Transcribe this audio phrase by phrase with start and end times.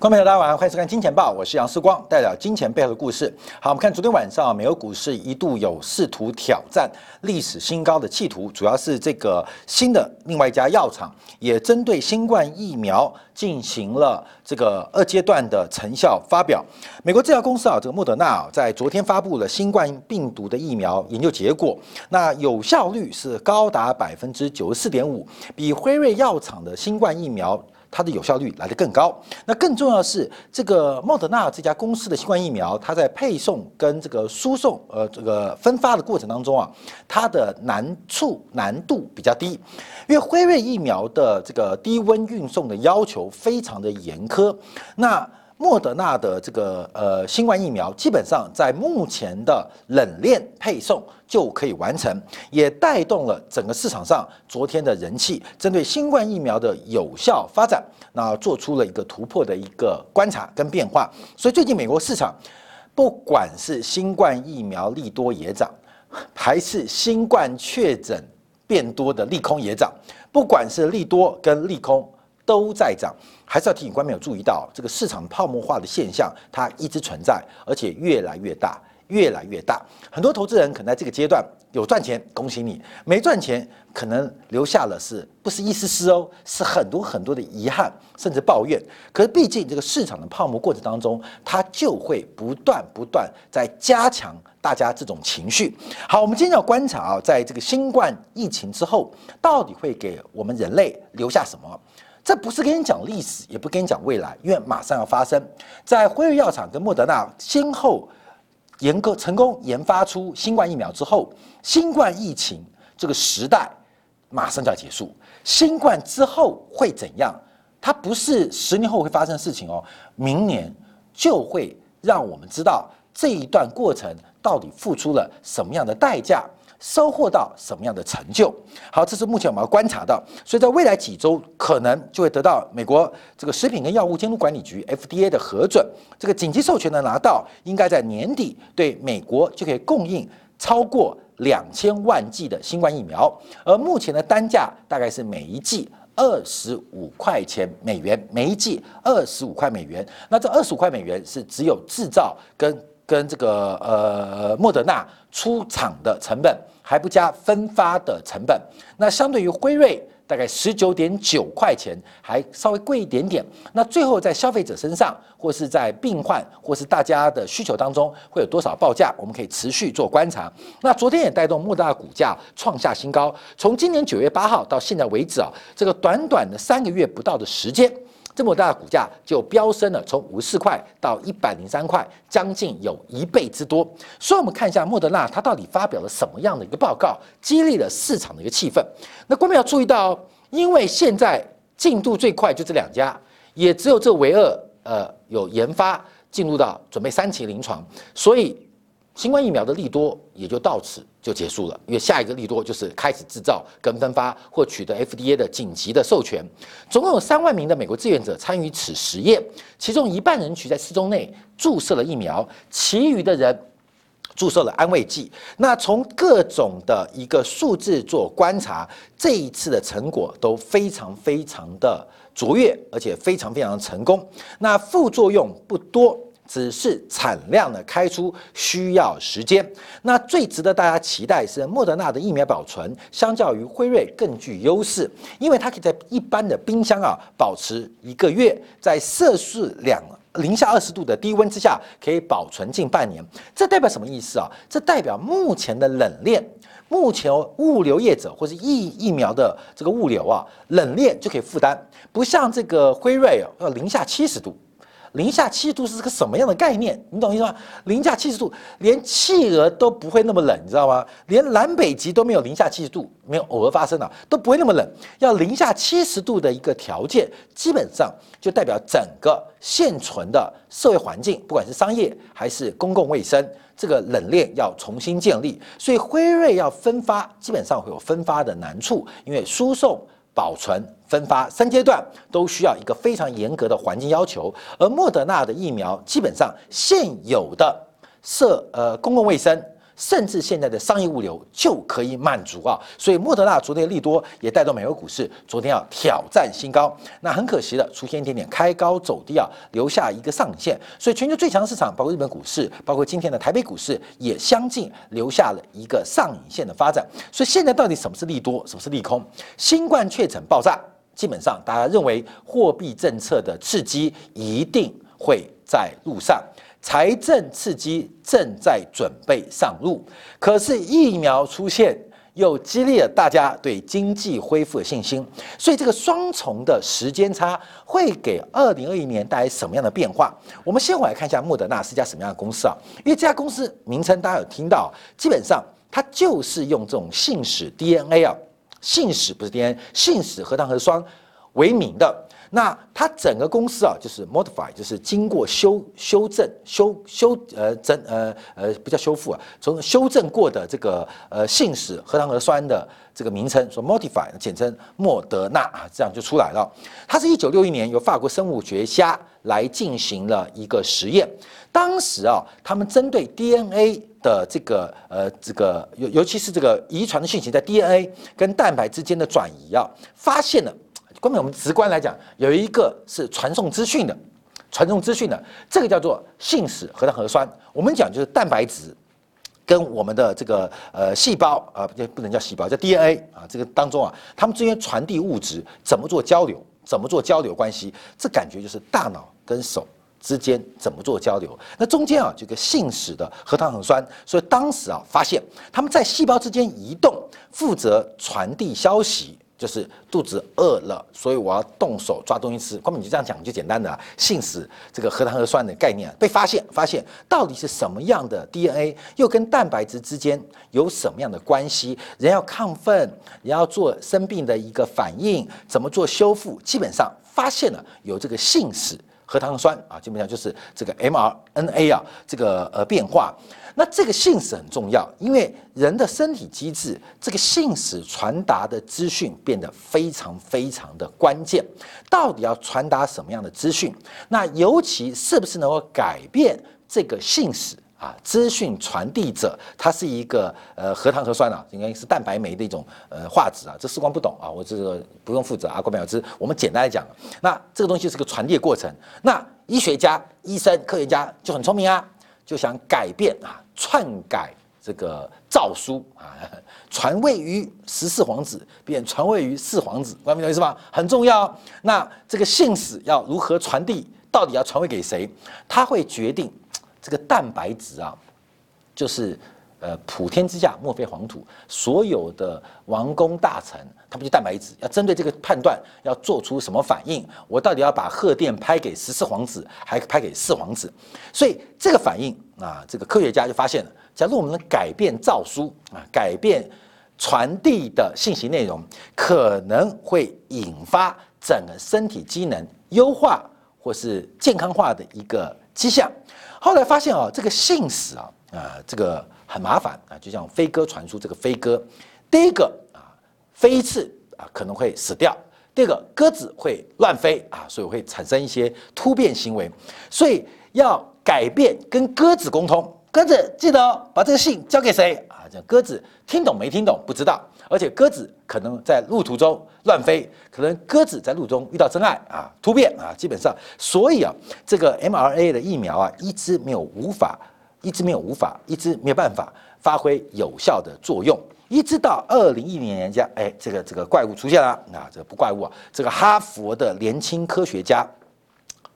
[0.00, 3.30] 观众朋友，大家晚上好，欢迎收看《金钱报》，我是杨世光，代表金钱背后的故事。
[3.60, 6.90] 好，我们看昨天晚上，美国股市一度有试图挑战
[7.20, 16.64] 历史新高的企图，主要是这个新的另外一家药厂也针对新冠疫苗进行了这个二阶段的成效发表。
[17.04, 21.76] 美国制药公司啊，这个莫德纳啊，在昨天发布了新冠病毒的疫苗研究结果，
[22.08, 27.62] 那有效率是高达百分之九十四点五，比辉瑞药厂的新冠疫苗。
[27.90, 29.18] 它的有效率来得更高。
[29.44, 36.70] 那更重要的是，这个莫德纳这家公司的新冠疫苗，它在配送跟这个输送，呃，这个分发的过程当中啊，
[37.08, 39.58] 它的难处难度比较低，
[40.08, 44.56] 因为辉瑞疫苗的这个低温运送的要求非常的严苛。
[44.96, 45.28] 那
[45.60, 52.18] 莫德纳的这个呃新冠疫苗，基本上在目前的冷链配送就可以完成，
[52.50, 55.42] 也带动了整个市场上昨天的人气。
[55.58, 61.10] 针对新冠疫苗的有效发展，那做出了一个突破的一个观察跟变化。
[61.36, 62.34] 所以最近美国市场，
[62.94, 65.70] 不管是新冠疫苗利多也涨，
[66.34, 68.24] 还是新冠确诊
[68.66, 69.92] 变多的利空也涨，
[70.32, 72.10] 不管是利多跟利空。
[72.50, 79.80] 都在涨，还是要提醒观众有注意到这个市场泡沫化的现象，它一直存在，而且越来越大，越来越大。
[80.10, 88.82] 很多投资人可能在这个阶段有赚钱，恭喜你；没赚钱，可能留下了是不是一丝丝哦，是很多很多的遗憾，甚至抱怨。
[89.12, 95.76] 可是毕竟这个市场的泡沫过程当中，它就会不断不断在加强大家这种情绪。
[96.08, 101.80] 好，我们今天要观察啊，在这个新冠疫情之后，到底会给我们人类留下什么？
[102.22, 105.42] 这不是跟你讲历史，也不跟你讲未来，因为马上要发生。
[105.84, 108.08] 在辉瑞药厂跟莫德纳先后
[108.80, 111.32] 研究成功研发出新冠疫苗之后，
[111.62, 112.64] 新冠疫情
[112.96, 113.70] 这个时代
[114.28, 115.14] 马上就要结束。
[115.44, 117.34] 新冠之后会怎样？
[117.80, 119.82] 它不是十年后会发生的事情哦，
[120.14, 120.70] 明年
[121.14, 126.44] 就会让我们知道这一段过程到底付出了什么样的代价。
[126.80, 128.52] 收获到什么样的成就？
[128.90, 135.86] 好，这是目前我们要观察到，所以在未来几周可能就会得到美国这个食品跟药物监督管理局 FDA 的核准，
[136.18, 143.30] 这个紧急授权的拿到，应该在年底对美国就可以供应超过两千万剂的新冠疫苗，
[143.64, 150.06] 而目前的单价大概是每一剂二十五块钱美元，每一剂二十五块美元。
[150.28, 152.74] 那这二十五块美元是只有制造跟
[153.10, 156.56] 跟这个呃莫德纳出厂的成本。
[156.82, 158.60] 还不加分发的成本，
[158.96, 163.44] 那相对于辉瑞大概十九点九块钱，还稍微贵一点点。
[163.72, 169.14] 那最后在消费者身上，或是在病患，或是大家的需求当中，会有多少报价？
[169.16, 170.52] 我们可以持续做观察。
[170.80, 177.88] 那昨天也带动莫大股价创下新高，从今年九月八号到现在为止啊，这个短短的三个月不到的时间。
[178.40, 183.86] 这么大的股价就飙升了，从五十四块到一百零三块，将近有一倍之多。
[184.18, 188.82] 所以，我们看一下莫德纳它到底发表了什么样的一个报告，激励了市场的一个气氛。
[189.26, 190.18] 那观众要注意到，
[190.48, 191.46] 因为现在
[191.76, 193.14] 进度最快就这两家，
[193.52, 198.66] 也只有这唯二呃有研发进入到准备三期临床，所以。
[199.16, 206.42] 新冠疫苗的利多也就到此就结束了，因为下一个利多就是开始制造跟分发或取得 FDA 的紧急的授权。
[206.88, 209.42] 总共有三万名的美国志愿者参与此实验，
[209.78, 213.58] 其中一半人群在四周内注射了疫苗，其余的人
[214.34, 215.30] 注射了安慰剂。
[215.58, 218.88] 那从各种的一个数字做观察，
[219.18, 224.26] 这一次的成果都非常非常的卓越，而且非常非常的成功。
[224.58, 226.18] 那副作用不多。
[226.50, 229.64] 只是产量的开出需要时间。
[230.02, 235.08] 那最值得大家期待是莫德纳的疫苗保存，相较于辉瑞更具优势，
[235.38, 240.02] 因为它可以在一般的冰箱啊保持一个月，在摄氏两
[240.34, 243.24] 零下二十度的低温之下可以保存近半年。
[243.54, 244.50] 这代表什么意思啊？
[244.68, 246.44] 这代表目前的冷链，
[246.88, 251.80] 目前物流业者或是疫疫苗的这个物流啊，冷链就可以负担，
[252.10, 254.56] 不像这个辉瑞啊要零下七十度。
[255.12, 257.02] 零下七十度是个什么样的概念？
[257.10, 257.54] 你懂意思吗？
[257.84, 261.04] 零下七十度，连企鹅都不会那么冷，你知道吗？
[261.26, 264.88] 连南北极都没有零下七十度，没有偶尔发生的，都不会那么冷。
[265.18, 273.44] 要零下七十度的一个条件，基本上就代表整个现存的社会环境，不管是商业还是公共卫生，
[273.76, 275.60] 这个冷链要重新建立。
[275.78, 280.00] 所以辉瑞要分发，基本上会有分发的难处，因为输送。
[280.34, 287.74] 保存、分发三阶段都需要一个非常严格的环境要求，而莫德纳的疫苗基本上现有的
[288.22, 289.62] 设呃公共卫生
[290.00, 292.80] 甚至现在的商业物流就可以满足啊。
[292.96, 296.96] 所以莫德纳昨天利多也带动美国股市昨天要挑战新高。
[297.20, 300.80] 那很可惜的，出现一点点开高走低啊，留下一个上影线。
[300.98, 307.06] 所以全球最强市场，包括日本股市，包括今天的台北股市，也相继留下了一个上影线的发展。
[307.30, 309.22] 所以现在到底什么是利多，什么是利空？
[309.58, 310.80] 新冠确诊爆炸，
[311.14, 316.42] 基本上大家认为货币政策的刺激一定会在路上，
[316.80, 320.04] 财政刺激正在准备上路。
[320.38, 321.98] 可是疫苗出现。
[322.34, 325.26] 又激励了大家对经济恢复的信心，
[325.58, 330.32] 所以这个双重的时间差会给二零二一年带来什么样的变化？
[330.64, 332.74] 我们先回来看一下莫德纳是一家什么样的公司啊？
[333.04, 338.32] 因为这家公司名称大家有听到，基本上它就是用这种信使 DNA 啊，
[338.80, 341.02] 信使不是 DNA，信使核糖核酸
[341.54, 342.28] 为名的。
[342.52, 356.68] 那它整个公司啊，就是 modify，就是经过修修正、修修呃整呃呃不叫修复啊，从修正过的这个呃信使核糖核酸的这个名称，说 modify，简称莫德纳啊，这样就出来了。
[357.06, 361.28] 它是一九六一年由法国生物学家来进行了一个实验，
[361.70, 370.74] 当时啊，他们针对 DNA 的这个呃这个尤尤其是这个遗传的信息在 DNA 跟蛋白之间的转移啊，发现了。
[371.20, 374.16] 根本我们直观来讲，有一个是传送资讯的，
[374.70, 377.48] 传送资讯的，这个叫做信使核糖核酸。
[377.72, 378.94] 我们讲就是蛋白质
[379.66, 387.92] 跟我们的这个呃细胞啊，不不能叫细胞，叫 DNA 啊，这个当中啊，它们之间传递物质怎么做交流，怎么做交流关系？
[388.18, 389.86] 这感觉就是大脑跟手
[390.20, 391.56] 之间怎么做交流。
[391.78, 397.22] 那中间啊，这个信使的核糖核酸，所以当时啊，发现他们在细胞之间移动，
[397.52, 399.38] 负责传递消息。
[399.60, 402.78] 就是肚子饿了，所以我要动手抓东西吃。
[402.78, 411.98] 光本你就这样讲就简单的，信使这个核糖核酸的概念被发现，发现到底是什么样的 DNA，又跟蛋白质之间有什么样的关系？
[412.16, 412.98] 人要亢奋，
[413.42, 416.58] 人要做生病的一个反应，怎么做修复？
[416.64, 423.34] 基本上发现了有这个信使核糖核酸啊，基本上就是这个 mRNA 啊，这个呃变化。
[423.74, 431.64] 那这个信使很重要，因为人的身体机制，这个信使传达的资讯变得非常非常的关键。
[432.08, 433.94] 到底要传达什么样的资讯？
[434.28, 436.58] 那尤其是不是能够改变
[436.88, 438.16] 这个信使啊？
[438.24, 443.76] 资讯传递者，它是一个呃核糖核酸啊，应该是蛋白酶的一种呃化质啊。
[443.78, 445.80] 这事光不懂啊，我这个不用负责啊。
[445.80, 447.06] 郭淼之，我们简单来讲，
[447.40, 448.92] 那这个东西是个传递过程。
[449.22, 452.04] 那医学家、医生、科学家就很聪明啊。
[452.50, 454.52] 就想改变啊，篡改
[454.82, 456.34] 这个诏书啊，
[456.90, 460.76] 传位于十四皇子，变传位于四皇子，明白意思吗？
[460.90, 461.56] 很重要。
[461.80, 464.04] 那这个信使要如何传递？
[464.32, 465.30] 到底要传位给谁？
[465.68, 466.52] 他会决定
[467.00, 468.18] 这个蛋白质啊，
[468.96, 469.38] 就是。
[469.82, 473.80] 呃，普天之下莫非黄土，所有的王公大臣，
[474.10, 474.74] 他不就蛋白质？
[474.80, 477.24] 要针对这个判断，要做出什么反应？
[477.46, 480.92] 我到底要把贺电拍给十四皇子，还拍给四皇子？
[481.32, 486.68] 所以这个反应啊，这个科学家就发现了，假如我们能改变诏书啊，改变
[487.16, 488.82] 传递的信息内容，
[489.14, 493.48] 可能会引发整个身体机能优化
[493.78, 496.10] 或是健康化的一个迹象。
[496.60, 499.24] 后来发现啊，这个信使啊，啊，这个。
[499.52, 501.82] 很麻烦啊，就像飞鸽传书，这个飞鸽，
[502.30, 502.72] 第一个
[503.60, 505.36] 飞一次啊可能会死掉，
[505.74, 509.70] 第二个鸽子会乱飞啊，所以会产生一些突变行为，
[510.08, 515.14] 所以要改变跟鸽子沟通，鸽子记得，把这个信交给谁？
[515.28, 515.44] 啊？
[515.52, 517.38] 这鸽子听懂没听懂不知道，
[517.68, 527.38] 而且鸽子可能在路途中乱飞，可能鸽子在路中遇到真爱啊，突变啊，基本上，所以啊，这个 mRNA 的疫苗啊，一直没有无法。
[527.82, 529.50] 一直没有无法，一直没有办法
[529.80, 531.34] 发挥有效的作用，
[531.70, 538.04] 一直到二零一零年家，哎，这个这个怪物出现了，啊，这个不怪物啊，这个哈佛的年轻科学家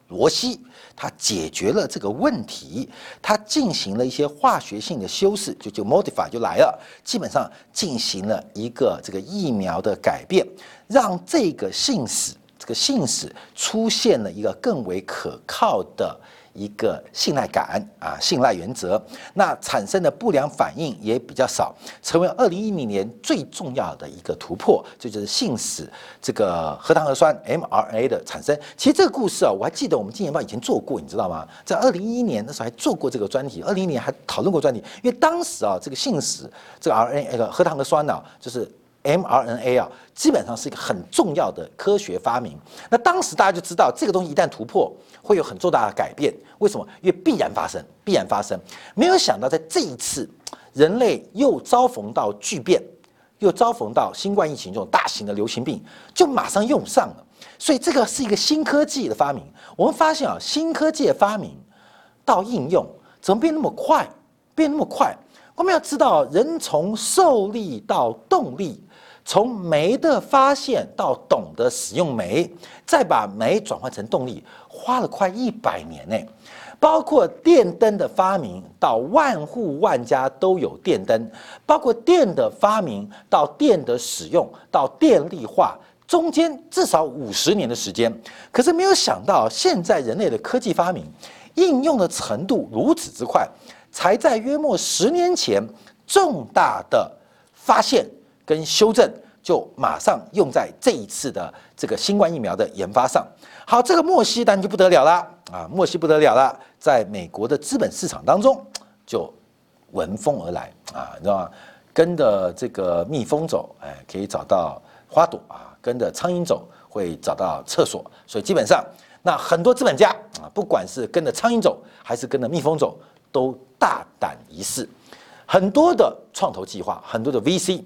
[0.09, 0.61] 罗西，
[0.97, 2.90] 他解决了这个问题，
[3.23, 10.45] 他进行了一些化学性的修饰，就就 modify 就来了，基本上进行了一个这个疫苗的改变，
[10.88, 16.19] 让这个信使这个信使出现了一个更为可靠的。
[16.54, 19.00] 一个信赖感啊，信赖原则，
[19.34, 25.87] 那产生的不良反应也比较少，成为二零一零年最重要的一个突破，这就是信使
[26.23, 28.58] 这个核糖核酸 mRNA 的产生。
[28.76, 31.46] 其实这个故事啊，我还记得我们金钱报以前做过，你知道吗？
[31.64, 38.70] 在二零一一年的时候还做过这个专题，二零一年还讨论过专题，因为当时啊，这个信使这个 RNA 那个核糖核酸呢，就是。
[39.04, 42.58] mRNA 啊，基本上是一个很重要的科学发明。
[42.90, 44.92] 那当时大家就知道，这个东西一旦突破，
[45.23, 46.34] 会有很重大的改变。
[46.58, 46.87] 为什么？
[47.02, 48.58] 因为必然发生，必然发生。
[48.94, 50.28] 没有想到，在这一次
[50.73, 52.82] 人类又遭逢到巨变，
[53.38, 55.84] 又遭逢到新冠疫情这种大型的流行病，
[56.14, 57.26] 就马上用上了。
[57.58, 59.44] 所以这个是一个新科技的发明。
[59.76, 61.54] 我们发现啊，新科技的发明
[62.25, 62.87] 到应用
[63.20, 64.08] 怎么变那么快？
[64.54, 65.14] 变那么快？
[65.56, 68.82] 我们要知道，人从受力到动力，
[69.25, 72.50] 从煤的发现到懂得使用煤，
[72.87, 76.16] 再把煤转换成动力，花了快一百年呢。
[76.78, 81.31] 包括电灯的发明到万户万家都有电灯，
[81.64, 88.12] 包括电的发明到电的使用到电力化，中间至少五十年的时间。
[88.52, 91.07] 可是没有想到，现在人类的科技发明
[91.54, 93.49] 应用的程度如此之快，
[93.90, 95.62] 才在约莫十年前
[96.07, 97.11] 重大的
[97.54, 98.04] 发现
[98.44, 99.10] 跟修正，
[99.42, 103.26] 就马上用在这一次的这个新冠疫苗的研发上。
[103.66, 106.58] 好，这个墨西当然就不得了了啊，墨西不得了了。
[106.78, 108.62] 在美国的资本市场当中，
[109.06, 109.32] 就
[109.92, 111.50] 闻风而来啊，你知道吗？
[111.94, 118.04] 跟着这个蜜蜂走，哎，可以找到花朵啊；跟着苍蝇走，会找到厕所。
[118.26, 118.84] 所以基本上，
[119.22, 120.10] 那很多资本家
[120.42, 122.98] 啊，不管是跟着苍蝇走，还是跟着蜜蜂走，
[123.30, 124.88] 都大胆一试。
[125.46, 127.82] 很多的创投计划，很多的 VC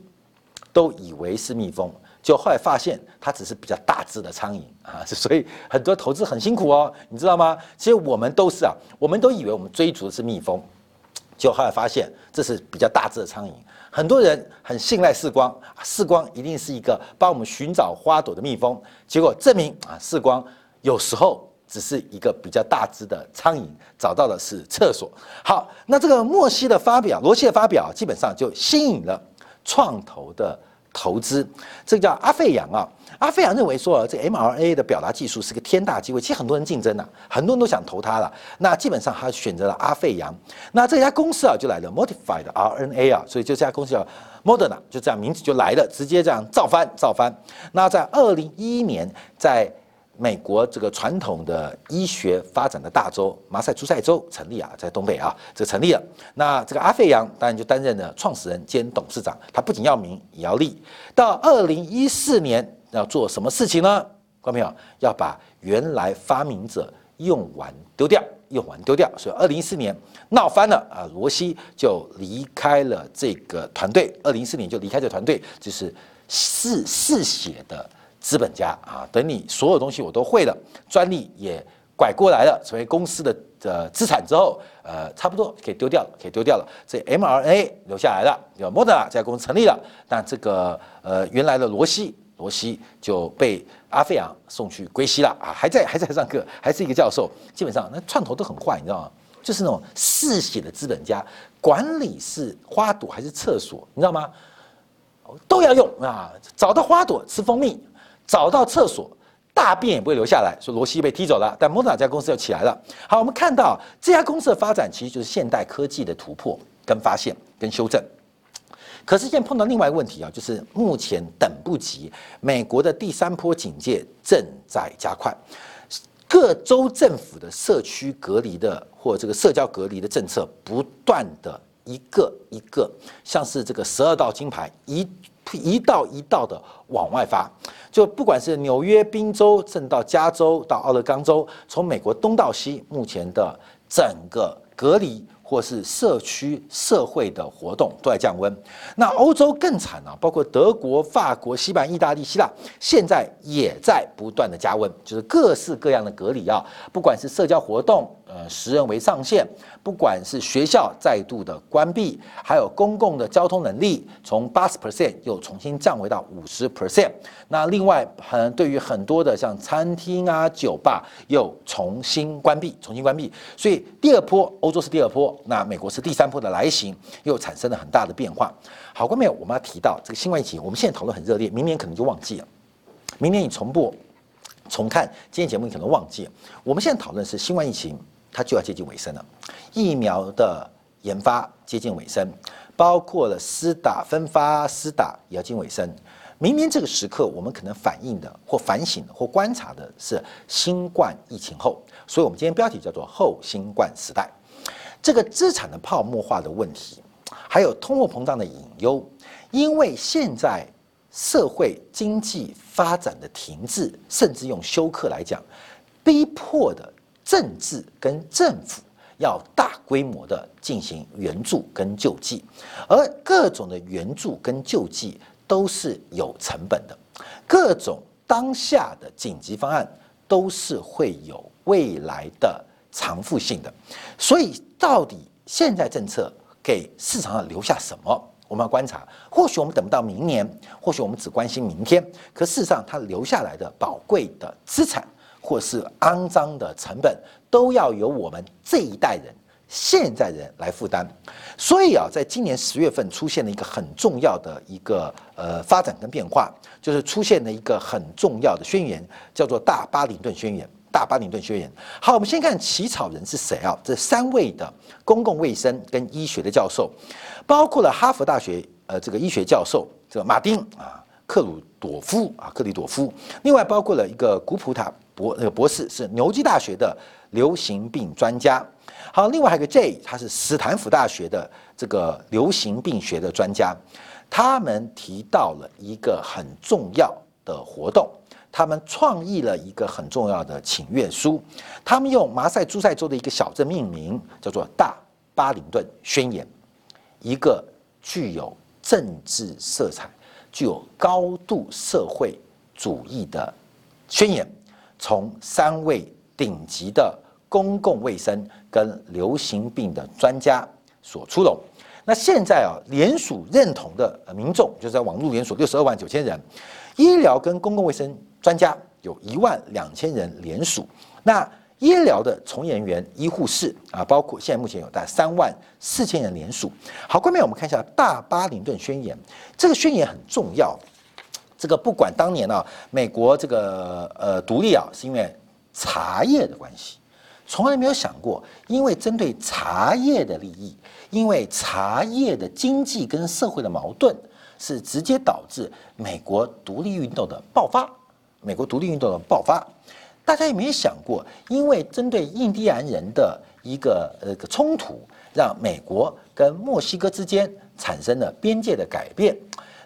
[0.73, 1.93] 都以为是蜜蜂。
[2.21, 7.57] 就后来发现，它只是比较大只的苍蝇啊， 所以很多投资很辛苦哦，你知道吗？
[7.77, 10.61] 其实我们都是啊，我们都以为我们追逐的是蜜蜂，
[11.39, 13.53] 就后来发现这是比较大只的苍蝇。
[13.91, 20.45] 很多人很信赖视光，视光一定是一个帮我们寻找花朵的蜜蜂，结果证明啊，视光
[20.83, 23.65] 有时候只是一个比较大只的苍蝇，
[23.97, 25.11] 找到的是厕所。
[25.43, 29.19] 好，那这个莫西的发表，罗西的发表，基本上就吸引了
[29.69, 30.59] 创投的。
[30.91, 31.47] 投资，
[31.87, 32.89] 这个叫阿费扬啊。
[33.21, 36.21] 阿费扬认为说，这 mRNA 的表达技术是个天大机会。
[36.21, 38.33] 其实很多人竞争啊，很多人都想投它了。
[38.57, 40.35] 那基本上他选择了阿费扬。
[40.73, 44.05] 那这家公司啊，就来了 Modified RNA 啊，所以就这家公司叫
[44.43, 47.33] Moderna，就这样名字就来了，直接这样造翻造翻。
[47.71, 49.71] 那在二零一一年，在
[50.21, 56.03] 美国这个传统的医学发展的大州马赛诸塞州成立啊，在东北啊，这成立了。
[56.35, 59.39] 那这个阿费扬当然就担任了创始人兼董事长。
[59.53, 60.83] 他不仅要名也要利。
[61.15, 64.05] 到二零一四年要做什么事情呢？
[64.41, 69.09] 观众朋友要把原来发明者用完丢掉，用完丢掉。
[69.17, 69.97] 所以二零一四年
[70.31, 74.13] 闹翻了啊，罗西就离开了这个团队。
[74.25, 75.95] 二零一四年就离开这个团队，就是
[76.27, 77.89] 嗜嗜血的。
[78.29, 80.55] 资本家啊，等你所有东西我都会了，
[80.87, 81.65] 专利也
[81.97, 86.69] 拐过来了，成为公司的呃资产之后，呃，差不多可以丢掉了，可以丢掉了。
[86.87, 97.31] 这 mRNA 留下来了，有 Moderna 这家公司成立了，但这个呃原来的罗西，罗西就被阿费扬送去归西了啊，还在还在上课，还是一个教授。
[97.55, 99.11] 基本上那串头都很坏，你知道吗？
[99.43, 101.25] 就是那种嗜血的资本家，
[101.63, 104.31] 管理是花朵还是厕所，你知道吗？
[105.47, 107.79] 都要用啊，找到花朵吃蜂蜜。
[108.29, 109.11] 找到厕所，
[109.55, 112.79] 大便也不会留下来，说罗西被踢走了，但莫纳这家公司又起来了。
[113.09, 118.01] 好，我们看到这家公司的发展其实就是现代科技的突破、跟发现、跟修正。
[119.07, 125.35] 可是现在碰到另外一个问题啊，就是目前等不及，美国的第三波警戒正在加快，
[126.29, 132.91] 各州政府的社区隔离的或这个社交隔离的政策不断的一个一个，
[133.25, 135.09] 像是这个十二道金牌一。
[135.57, 137.51] 一道一道的往外发，
[137.91, 148.55] 就不管是纽约、宾州，甚到加州、到奥勒冈州，从美国东到西，目前的整个隔离或是社区社会的活动都在降温。
[148.97, 156.63] 那欧洲更惨啊，包括德国、法国、西班牙、意大利、希腊，现在也在不断的加温，就是各式各样的隔离啊，
[156.93, 158.09] 不管是社交活动。
[158.31, 159.47] 呃，十人为上限，
[159.83, 167.11] 不管是学校再度的关闭，还有公共的交通能力从八十 percent 又重新降回到五十 percent。
[167.49, 173.33] 那另外，很对于很多的像餐厅啊、酒吧又重新关闭，重新关闭。
[173.57, 178.53] 所以第二波，欧洲是第二波，那美国是第三波的来袭，又产生了很大的变化。
[178.95, 179.33] 好，过没有？
[179.41, 182.47] 我们要提到这个新冠疫情，我们现在讨论很热烈，明年可能就忘记了。
[183.17, 183.91] 明年你重播、
[184.69, 186.31] 重看今天节目，你可能忘记了。
[186.63, 187.99] 我们现在讨论是新冠疫情。
[188.33, 189.25] 它就要接近尾声了，
[189.73, 190.69] 疫苗的
[191.03, 192.29] 研发接近尾声，
[192.77, 195.89] 包括了施打、分发、施打也要进尾声。
[196.39, 204.31] 明年这个时刻，我们可能反映的或反省的或观察的是新冠疫情后，所以我们今天标题叫做“后新冠时代”。
[205.03, 209.05] 这个资产的泡沫化的问题，还有通货膨胀的隐忧，
[209.51, 210.65] 因为现在
[211.11, 215.43] 社会经济发展的停滞，甚至用休克来讲，
[216.05, 216.93] 逼迫的。
[217.29, 218.81] 政治跟政府
[219.19, 222.43] 要大规模的进行援助跟救济，
[222.89, 226.97] 而各种的援助跟救济都是有成本的，
[227.47, 229.87] 各种当下的紧急方案
[230.27, 233.71] 都是会有未来的偿付性的，
[234.17, 236.33] 所以到底现在政策
[236.63, 238.19] 给市场上留下什么？
[238.49, 245.07] 我们要观察，或许我们等不到明年，或许我们只关心明天，可事实上它留下来的宝贵的资产，
[245.41, 247.17] 或是肮脏的成本，
[247.51, 249.35] 都要由我们这一代人、
[249.69, 251.07] 现在人来负担。
[251.57, 260.67] 所以啊，在今年十月份出现了一个很重要的一个呃发展跟变化，就是出现了一个很重要的宣言，叫做《大巴林顿宣言》。
[260.91, 261.71] 大巴林顿宣言。
[262.01, 263.79] 好，我们先看起草人是谁啊？
[263.85, 264.73] 这三位的
[265.05, 266.91] 公共卫生跟医学的教授，
[267.47, 276.97] 包括了哈佛大学呃这个医学教授这个马丁啊克鲁朵夫啊克里朵夫，另外包括了一个古普塔博那个博士是牛津大学的
[277.31, 278.65] 流行病专家。
[279.13, 283.77] 好，另外还有个 J，他是斯坦福大学的这个流行病学的专家。
[284.31, 287.13] 他们提到了一个很重要
[287.45, 288.09] 的活动。
[288.53, 291.43] 他们创意了一个很重要的请愿书，
[291.85, 294.97] 他们用马赛诸塞州的一个小镇命名，叫做大
[295.35, 296.47] 巴林顿宣言，
[297.21, 297.63] 一个
[298.01, 300.09] 具有政治色彩、
[300.51, 302.39] 具有高度社会
[302.75, 303.53] 主义的
[304.09, 304.51] 宣言，
[304.99, 307.17] 从三位顶级的
[307.49, 310.67] 公共卫生跟流行病的专家
[311.03, 311.59] 所出笼。
[312.05, 316.41] 那现在啊，联署认同的民众，就是在网络联署六十二万九千人，
[316.97, 318.17] 医疗跟公共卫生。
[318.41, 320.87] 专家有一万两千人联署，
[321.25, 321.47] 那
[321.81, 326.71] 医疗的从业人员、医护士啊，包括现在目前有大三万四千人联署。
[327.09, 329.19] 好，下面我们看一下大巴林顿宣言，
[329.57, 330.79] 这个宣言很重要。
[331.59, 335.35] 这个不管当年啊，美国这个呃独立啊，是因为
[335.75, 336.99] 茶叶的关系，
[337.47, 340.77] 从来没有想过，因为针对茶叶的利益，
[341.11, 344.15] 因为茶叶的经济跟社会的矛盾，
[344.59, 347.91] 是直接导致美国独立运动的爆发。
[348.41, 349.67] 美国独立运动的爆发，
[350.25, 351.27] 大家有没有想过？
[351.49, 355.01] 因为针对印第安人的一个呃冲突，
[355.35, 359.37] 让美国跟墨西哥之间产生了边界的改变。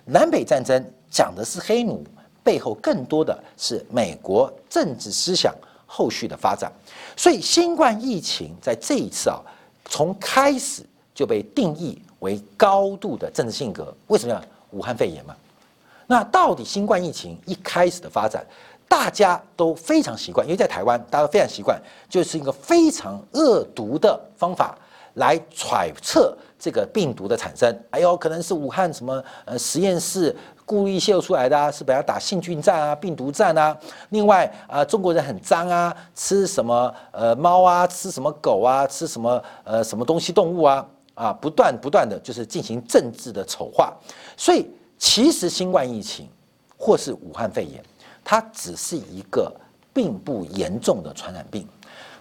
[0.04, 2.03] 南北战争讲的是黑奴，
[2.42, 5.55] 背后更多的是美国政治思想
[5.87, 6.72] 后续的发展。
[7.16, 9.38] 所以新冠疫情在这一次啊，
[9.85, 10.83] 从开始
[11.14, 13.94] 就被定义为高度的政治性格。
[14.07, 14.42] 为什么呀？
[14.70, 15.37] 武汉肺炎嘛。
[16.07, 18.44] 那到底新冠疫情一开始的发展，
[18.88, 24.77] 大家都非常习惯，因为在台湾，大家都非常习惯，就是一个非常恶毒的方法
[25.14, 27.75] 来揣测这个病毒的产生。
[27.90, 33.77] 哎呦，可能是武汉什么呃实验室故意泄露出来的，啊，是本来打细菌战啊、病毒战啊。
[34.11, 43.92] 另外啊，中国人很脏啊，吃什么呃猫啊，吃什么狗啊，吃什么呃什么东西动物啊啊，不断不断的就是进行政治的丑化，
[44.37, 44.68] 所以。
[45.05, 46.29] 其实新冠疫情
[46.79, 47.83] 或是武汉肺炎，
[48.22, 49.53] 它只是一个
[49.92, 51.66] 并不严重的传染病，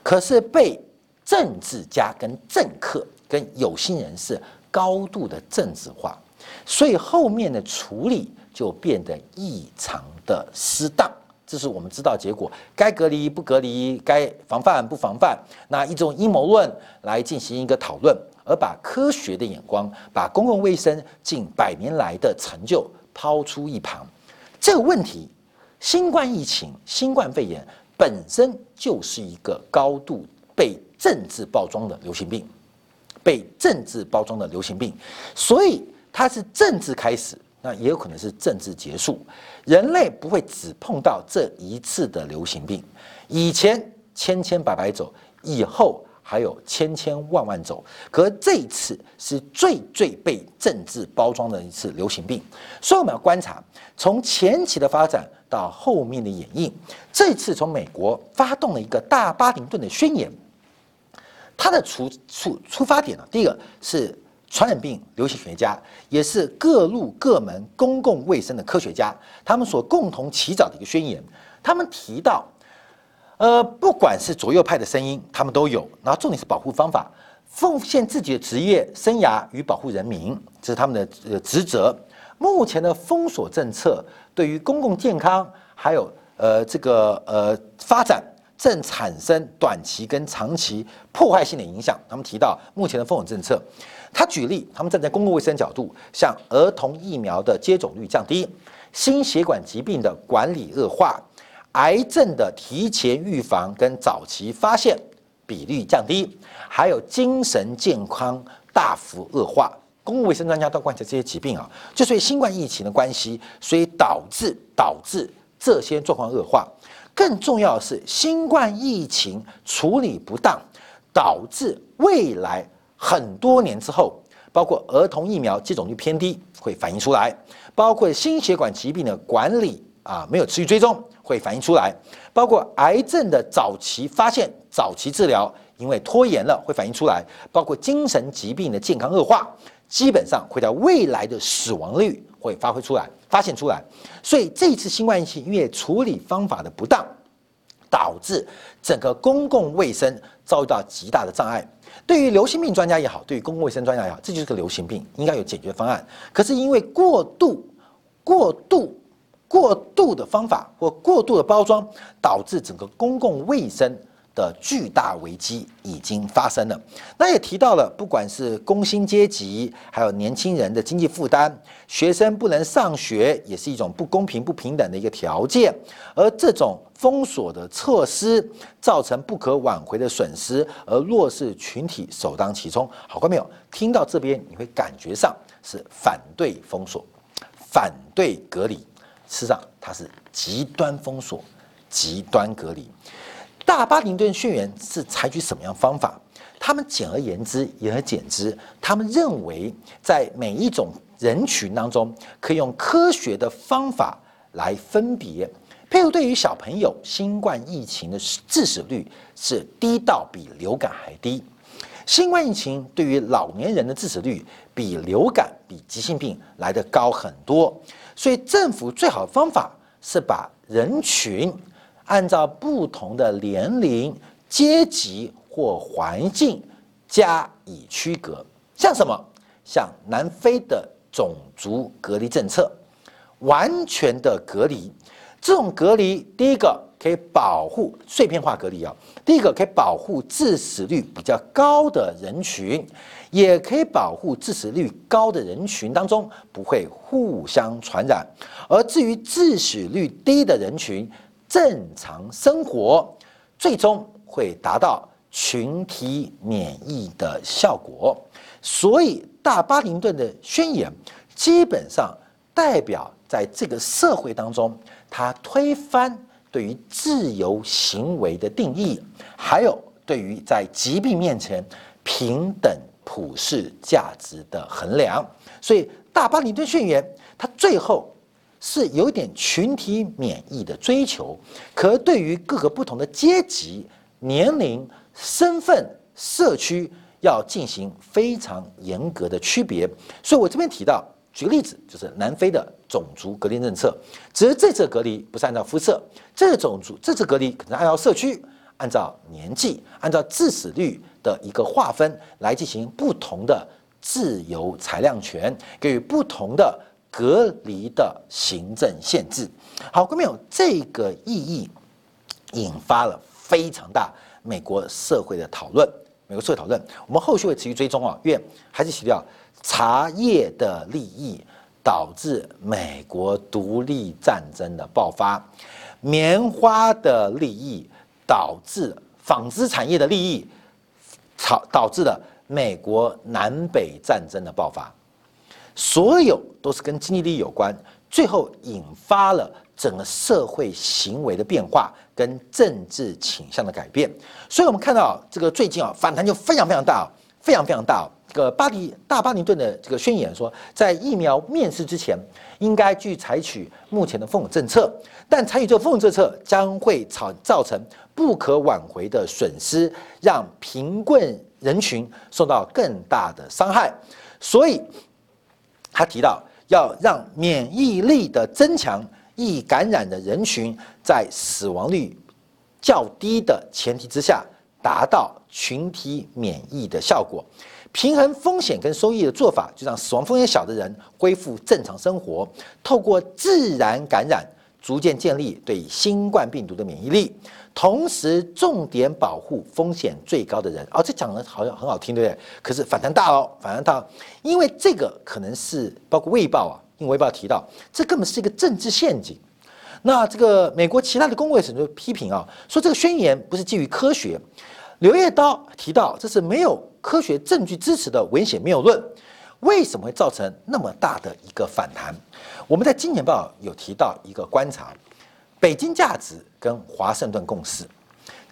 [0.01, 0.83] 可是被
[1.23, 6.17] 政治家、跟政客、跟有心人士高度的政治化，
[6.65, 11.09] 所以后面的处理就变得异常的失当。
[11.45, 18.17] 这是我们知道结果，该隔离不隔离，该防范不防范，那一种阴谋论来进行一个讨论。
[18.43, 24.05] 而把科学的眼光，把公共卫生近百年来的成就抛出一旁，
[24.59, 25.29] 这个问题，
[25.79, 30.25] 新冠疫情、新冠肺炎本身就是一个高度
[30.55, 32.45] 被政治包装的流行病，
[33.21, 34.91] 被政治包装的流行病，
[35.35, 39.25] 所以它是政治开始，那也有可能是政治结束。
[39.65, 42.83] 人类不会只碰到这一次的流行病，
[43.27, 46.03] 以前千千百百走，以后。
[46.23, 52.41] 还有千千万万种，可这一次是最最被政治包装的一次流行病，
[52.79, 53.61] 所以我们要观察
[53.97, 56.71] 从前期的发展到后面的演绎。
[57.11, 60.31] 这次从美国发动了一个大巴林顿的宣言，
[61.57, 64.17] 它的出出出发点呢，第一个是
[64.51, 65.75] 传染病流行学家，
[66.09, 71.23] 也是各路各门公共卫生的科学家，他们所共同起草的一个宣言，
[71.63, 72.45] 他们提到。
[73.37, 75.89] 呃，不管是左右派的声音，他们都有。
[76.03, 77.09] 然后重点是保护方法，
[77.47, 81.91] 奉献自己的职业生涯与保护人民，这是他们的呃职责。
[82.37, 88.23] 目前的封锁政策对于公共健康还有呃这个呃发展
[88.55, 91.99] 正产生短期跟长期破坏性的影响。
[92.07, 93.59] 他们提到目前的封锁政策，
[94.13, 98.47] 他举例，他们站在公共卫生角度，像儿童疫苗的接种率降低，
[98.91, 101.19] 心血管疾病的管理恶化。
[101.73, 104.97] 癌症的提前预防跟早期发现
[105.45, 106.37] 比率降低，
[106.69, 108.43] 还有精神健康
[108.73, 109.71] 大幅恶化。
[110.03, 116.67] 公共卫生专家都观察这些疾病啊，就所以新冠疫情的关系，所以导致导致这些状况恶化。
[117.13, 120.59] 更重要的是，新冠疫情处理不当，
[121.13, 122.67] 导致未来
[123.03, 127.35] 很多年之后，包括儿童疫苗接种率偏低会反映出来，
[127.73, 131.91] 包括心血管疾病的管理啊没有持续追踪会反映出来，
[132.31, 139.49] 包括癌症的早期发现、早期治疗因为拖延了会反映出来，包括精神疾病的健康恶化。
[139.89, 143.83] 基本上会在未来的死亡率会发挥出来、发现出来，
[144.23, 147.05] 所以这次新冠疫情因为处理方法的不当，
[147.91, 148.47] 导致
[148.81, 151.63] 整个公共卫生遭遇到极大的障碍。
[152.07, 156.03] 对于流行病专家也好，对于公共卫生专家也好，这就是个流行病，应该有解决方案。
[156.31, 157.63] 可是因为过度、
[158.23, 158.97] 过度、
[159.47, 161.85] 过度的方法或过度的包装，
[162.21, 163.95] 导致整个公共卫生。
[164.33, 166.81] 的巨大危机已经发生了。
[167.17, 171.51] 那也提到了，不管是工薪阶级，还有年轻人的经济负担，
[171.87, 175.73] 学生不能上学，也是一种不公平、不平等的一个条件。
[176.15, 178.47] 而这种封锁的措施，
[178.79, 182.89] 造成不可挽回的损失，而弱势群体首当其冲。
[183.07, 187.05] 好，观众朋友，听到这边，你会感觉上是反对封锁，
[187.71, 188.75] 反对隔离。
[189.27, 191.41] 事实上，它是极端封锁、
[191.89, 192.89] 极端隔离。
[193.65, 196.19] 大巴林顿宣言是采取什么样方法？
[196.59, 204.17] 他们简而言之，言而简之，他们认为在每一种人群当中，可以用科学的方法
[204.53, 205.49] 来分别。
[205.89, 211.41] 譬如对于小朋友，新冠疫情的致死率是低到比流感还低；
[212.05, 217.75] 新冠疫情对于老年人的致死率比流感、比急性病来得高很多。
[218.15, 219.71] 所以政府最好的方法
[220.01, 221.51] 是把人群。
[222.11, 224.13] 按照不同的年龄、
[224.49, 226.61] 阶级或环境
[227.07, 228.45] 加以区隔，
[228.75, 229.17] 像什么？
[229.63, 232.69] 像南非的种族隔离政策，
[233.39, 234.91] 完全的隔离。
[235.39, 238.93] 这种隔离，第一个可以保护碎片化隔离啊，
[239.23, 242.85] 第一个可以保护致死率比较高的人群，
[243.29, 248.27] 也可以保护致死率高的人群当中不会互相传染。
[248.67, 251.09] 而至于致死率低的人群，
[251.51, 253.13] 正常生活，
[253.59, 258.17] 最终会达到群体免疫的效果。
[258.61, 260.89] 所以，大巴林顿的宣言
[261.35, 262.17] 基本上
[262.53, 264.73] 代表在这个社会当中，
[265.09, 266.17] 他推翻
[266.49, 268.97] 对于自由行为的定义，
[269.37, 271.61] 还有对于在疾病面前
[272.01, 272.71] 平等
[273.03, 275.21] 普世价值的衡量。
[275.59, 277.05] 所以，大巴林顿宣言
[277.37, 278.07] 它最后。
[278.63, 281.37] 是有点群体免疫的追求，
[281.73, 283.87] 可对于各个不同的阶级、
[284.19, 286.89] 年龄、身份、社区，
[287.21, 289.89] 要进行非常严格的区别。
[290.21, 293.97] 所以我这边提到，举个例子，就是南非的种族隔离政策，
[294.31, 295.99] 只是这次隔离不是按照肤色，
[296.35, 298.45] 这种族这次隔离可能按照社区、
[298.77, 303.67] 按照年纪、按照致死率的一个划分来进行不同的
[303.99, 306.79] 自由裁量权，给予不同的。
[307.11, 309.47] 隔离的行政限制，
[309.91, 311.69] 好，各位朋友，这个意义
[312.53, 314.09] 引发了非常大
[314.41, 315.87] 美国社会的讨论。
[316.27, 318.17] 美国社会讨论，我们后续会持续追踪啊。
[318.23, 319.21] 因为还是提到
[319.61, 321.37] 茶叶的利益
[321.83, 325.45] 导致美国独立战争的爆发，
[325.99, 327.85] 棉花的利益
[328.25, 330.47] 导致纺织产业的利益，
[331.37, 334.89] 导导致了美国南北战争的爆发。
[335.75, 337.75] 所有都是跟经济利益有关，
[338.09, 344.11] 最后引发了整个社会行为的变化跟政治倾向的改变。
[344.49, 348.09] 所以，我们看到这个最近啊，反弹就非常非常大，非常非常大。
[348.27, 352.17] 这个巴黎大巴黎顿的这个宣言说，在疫苗面世之前，
[352.59, 354.93] 应该去采取目前的封锁政策，
[355.27, 357.77] 但采取这个封锁政策将会造造成
[358.13, 363.93] 不可挽回的损失，让贫困人群受到更大的伤害。
[364.39, 364.81] 所以。
[365.91, 369.03] 他提到要让免疫力的增强，
[369.35, 372.17] 易感染的人群在死亡率
[372.81, 374.45] 较低的前提之下，
[374.81, 377.43] 达到群体免疫的效果。
[377.91, 382.47] 平衡风险跟收益的做法，就让死亡风险小的人恢复正常生活，
[382.81, 384.47] 透过自然感染，
[384.81, 387.33] 逐渐建立对新冠病毒的免疫力。
[387.73, 390.85] 同时，重点保护风险最高的人。
[390.91, 392.37] 哦，这讲的好像很好听，对不对？
[392.61, 394.05] 可是反弹大哦，反弹大，
[394.41, 397.63] 因为这个可能是包括《卫报》啊，因为《卫报》提到，
[397.93, 399.37] 这根本是一个政治陷阱。
[400.01, 404.37] 那这个美国其他的公卫省就批评啊，说这个宣言不是基于科学，
[404.99, 409.01] 刘叶刀提到，这是没有科学证据支持的危险谬论。
[409.61, 412.13] 为什么会造成那么大的一个反弹？
[412.67, 414.93] 我们在《金钱报》有提到一个观察：
[415.59, 417.87] 北京价值跟华盛顿共识，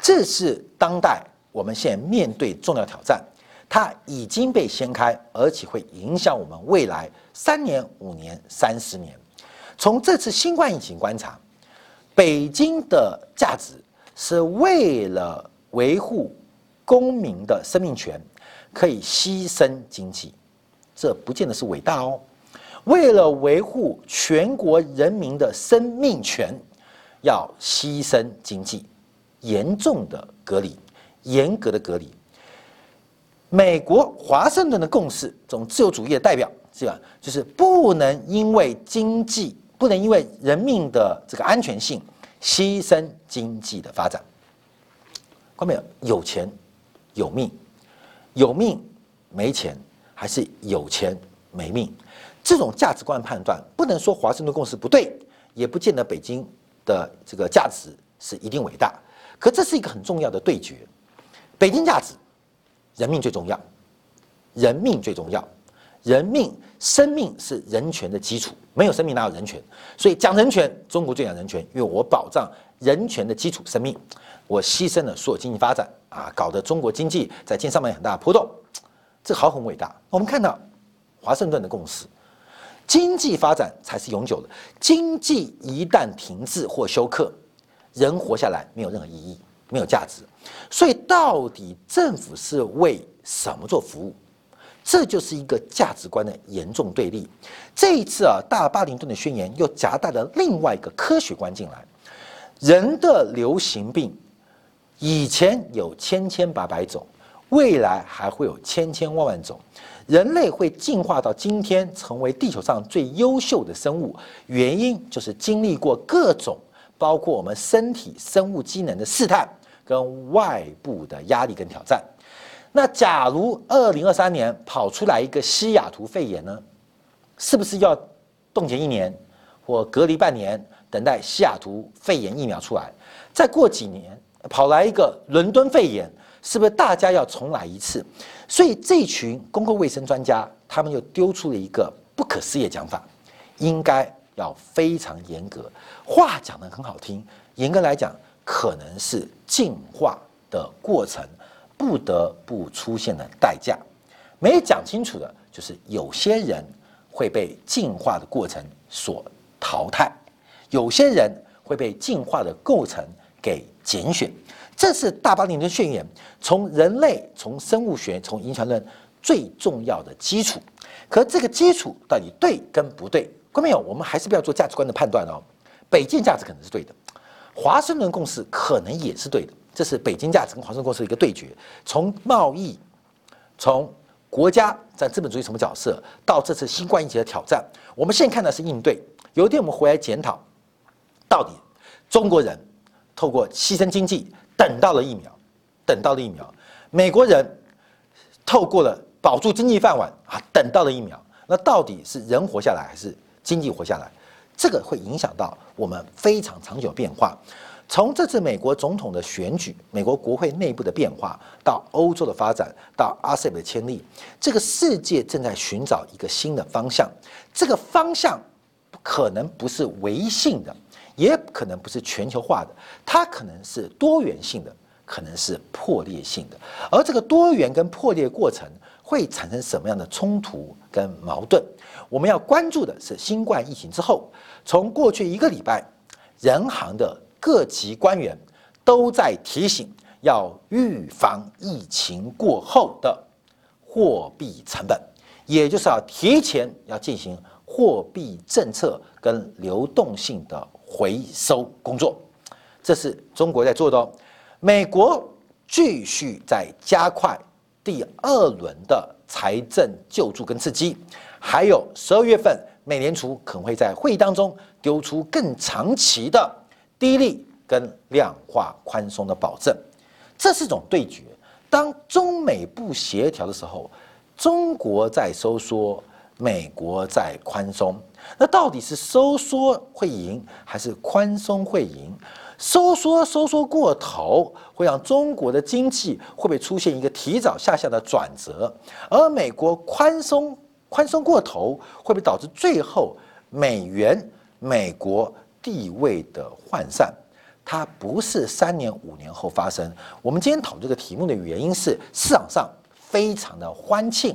[0.02, 3.24] 这是当代我们现在面对重要挑战。
[3.68, 9.16] 它已经被掀开，而且会影响我们未来三年、五年、三十年。
[9.78, 11.40] 从这次新冠疫情观察，
[12.16, 13.74] 北京的价值
[14.16, 16.36] 是为了维护
[16.84, 18.20] 公民的生命权，
[18.74, 20.34] 可以牺牲经济，
[21.00, 22.20] 这不见得是伟大哦。
[22.84, 26.54] 为了维护全国人民的生命权，
[27.22, 28.86] 要牺牲经济，
[29.40, 30.78] 严重的隔离，
[31.24, 32.12] 严格的隔离。
[33.50, 37.00] 美国华盛顿的共识，这种自由主义的代表是吧？
[37.22, 42.02] 就是不能因为经济，不能因为人命的这个安全性，
[42.42, 44.22] 牺牲经济的发展。
[45.58, 45.84] 看没有？
[46.02, 46.50] 有钱
[47.14, 47.50] 有命，
[48.34, 48.84] 有命
[49.30, 49.78] 没钱，
[50.20, 51.18] 还是有钱
[51.50, 51.90] 没命？
[52.44, 55.18] 这种价值观判断，不能说华盛顿共识不对，
[55.54, 56.46] 也不见得北京
[56.84, 58.94] 的这个价值是一定伟大。
[59.40, 60.86] 可这是一个很重要的对决，
[61.58, 62.16] 北京价值。
[62.98, 63.58] 人命最重要，
[64.56, 65.42] 人命最重要，
[66.04, 69.64] 人命生命是人权的基础，没有生命哪有人权？
[69.96, 73.98] 所以讲人权，中国最讲人权，因为我保障人权的基础生命，
[74.48, 78.50] 我牺牲了所有经济发展啊，搞得中国经济在经上面很大的波动，
[79.24, 79.96] 这好很伟大。
[80.10, 80.60] 我们看到
[81.22, 82.06] 华盛顿的共识，
[82.88, 87.32] 经济发展才是永久的，经济一旦停滞或休克，
[87.94, 89.40] 人活下来没有任何意义。
[89.72, 90.24] 没有价值，
[90.72, 94.16] 所以到底政府是为什么做服务？
[94.84, 97.30] 这就是一个价值观的严重对立。
[97.76, 101.86] 这一次啊，大巴林顿的宣言又夹带了另外一个科学观进来：
[102.60, 104.12] 人的流行病
[104.98, 107.06] 以前有千千百百种，
[107.50, 109.60] 未来还会有千千万万种。
[110.08, 114.16] 人类会进化到今天成为地球上最优秀的生物，
[114.48, 116.58] 原因就是经历过各种
[116.98, 119.48] 包括我们身体生物机能的试探。
[119.86, 122.00] 跟外部的压力跟挑战，
[122.72, 126.60] 那假如二零二三年跑出来一个西雅图肺炎呢，
[127.40, 128.00] 是不是要
[128.54, 129.12] 冻结一年
[129.66, 132.92] 或隔离半年，等待西雅图肺炎疫苗出来？
[133.34, 134.16] 再过几年
[134.48, 136.08] 跑来一个伦敦肺炎，
[136.42, 138.06] 是不是大家要重来一次？
[138.48, 143.04] 所以这群公共卫生专家，他们又丢出了一个不可思议的讲法，
[143.58, 145.72] 应该要非常严格。
[146.06, 147.26] 话讲得很好听，
[147.56, 148.14] 严格来讲。
[148.52, 150.18] 可能是进化
[150.50, 151.24] 的过程
[151.78, 153.78] 不得不出现的代价，
[154.40, 156.66] 没讲清楚的就是有些人
[157.12, 159.24] 会被进化的过程所
[159.60, 160.12] 淘汰，
[160.72, 161.32] 有些人
[161.64, 163.06] 会被进化的构成
[163.40, 164.32] 给拣选。
[164.80, 166.08] 这是大巴黎的宣言
[166.40, 168.82] 从人类、从生物学、从遗传论
[169.22, 170.58] 最重要的基础。
[171.10, 173.30] 可这个基础到底对跟不对？
[173.52, 175.44] 观众朋友，我们还是不要做价值观的判断哦。
[175.90, 176.96] 北京价值可能是对的。
[177.54, 181.50] 华盛顿共识可能也是对的，这是北京价值跟华盛顿共识的一个对决。
[181.84, 182.80] 从贸易，
[183.58, 183.94] 从
[184.30, 187.62] 国家在资本主义什么角色，到这次新冠疫情的挑战，
[187.96, 189.04] 我们现在看的是应对。
[189.34, 190.42] 有一天我们回来检讨，
[191.28, 191.52] 到底
[192.10, 192.58] 中国人
[193.14, 195.32] 透过牺牲经济等到了疫苗，
[195.86, 196.44] 等到了疫苗；
[196.92, 197.46] 美国人
[198.46, 201.18] 透过了保住经济饭碗啊，等到了疫苗。
[201.48, 204.12] 那到底是人活下来还是经济活下来？
[204.58, 207.38] 这个会影响到我们非常长久变化。
[207.88, 214.04] 从这次美国总统的选举、美国国会内部的变化，到欧洲的发展，到阿塞的迁立，
[214.42, 217.10] 这个世界正在寻找一个新的方向。
[217.54, 218.38] 这个方向
[219.02, 220.76] 可能不是唯性的，
[221.20, 222.70] 也可能不是全球化的，
[223.06, 226.58] 它可能是多元性的，可能是破裂性的。
[226.90, 228.66] 而这个多元跟破裂过程
[229.04, 231.62] 会产生什么样的冲突跟矛盾？
[232.08, 234.32] 我们要关注的是新冠疫情之后。
[234.64, 235.84] 从过去一个礼拜，
[236.40, 238.38] 人行的各级官员
[238.86, 243.22] 都在提醒要预防疫情过后的
[243.86, 244.98] 货币成本，
[245.46, 247.38] 也就是要提前要进行
[247.72, 252.20] 货币政策跟流动性的回收工作。
[252.82, 254.12] 这是中国在做的。
[254.60, 255.24] 美国
[255.68, 257.40] 继续在加快
[257.84, 260.98] 第二轮的财政救助跟刺激，
[261.40, 262.60] 还有十二月份。
[262.86, 266.52] 美联储可能会在会议当中丢出更长期的
[266.98, 269.78] 低利跟量化宽松的保证，
[270.40, 271.22] 这是种对决。
[271.70, 273.92] 当中美不协调的时候，
[274.36, 276.04] 中国在收缩，
[276.42, 278.02] 美国在宽松，
[278.38, 282.18] 那到底是收缩会赢还是宽松会赢？
[282.58, 288.74] 收缩收缩过头，会让中国的经济会不会出现一个提早下降的转折？
[289.10, 293.18] 而美国宽松宽松过头，会不会导致最后
[293.50, 294.18] 美元
[294.60, 297.14] 美国地位的涣散？
[297.66, 299.94] 它不是三年五年后发生。
[300.22, 304.34] 我们今天讨论这个题目的原因是市场上非常的欢庆，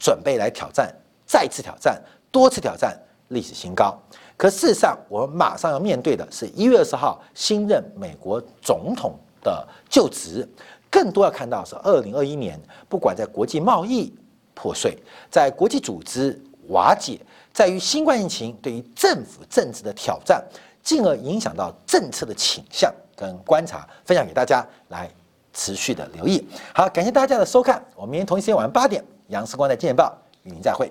[0.00, 0.94] 准备来挑战，
[1.26, 3.96] 再次挑战，多次挑战历史新高。
[4.36, 10.48] 可事实上，我们马上要面对的是一月二十号新任美国总统的就职，
[10.90, 14.12] 更多要看到是二零二一年，不管在国际贸易
[14.52, 14.98] 破碎，
[15.30, 17.20] 在国际组织瓦解，
[17.52, 20.44] 在于新冠疫情对于政府政治的挑战，
[20.82, 25.08] 进而影响到政策的倾向跟观察，分享给大家来
[25.52, 26.44] 持续的留意。
[26.74, 30.12] 好，感谢大家的收看，我们明天同一时间晚上八点，杨思光的《见报》
[30.48, 30.90] 与您再会。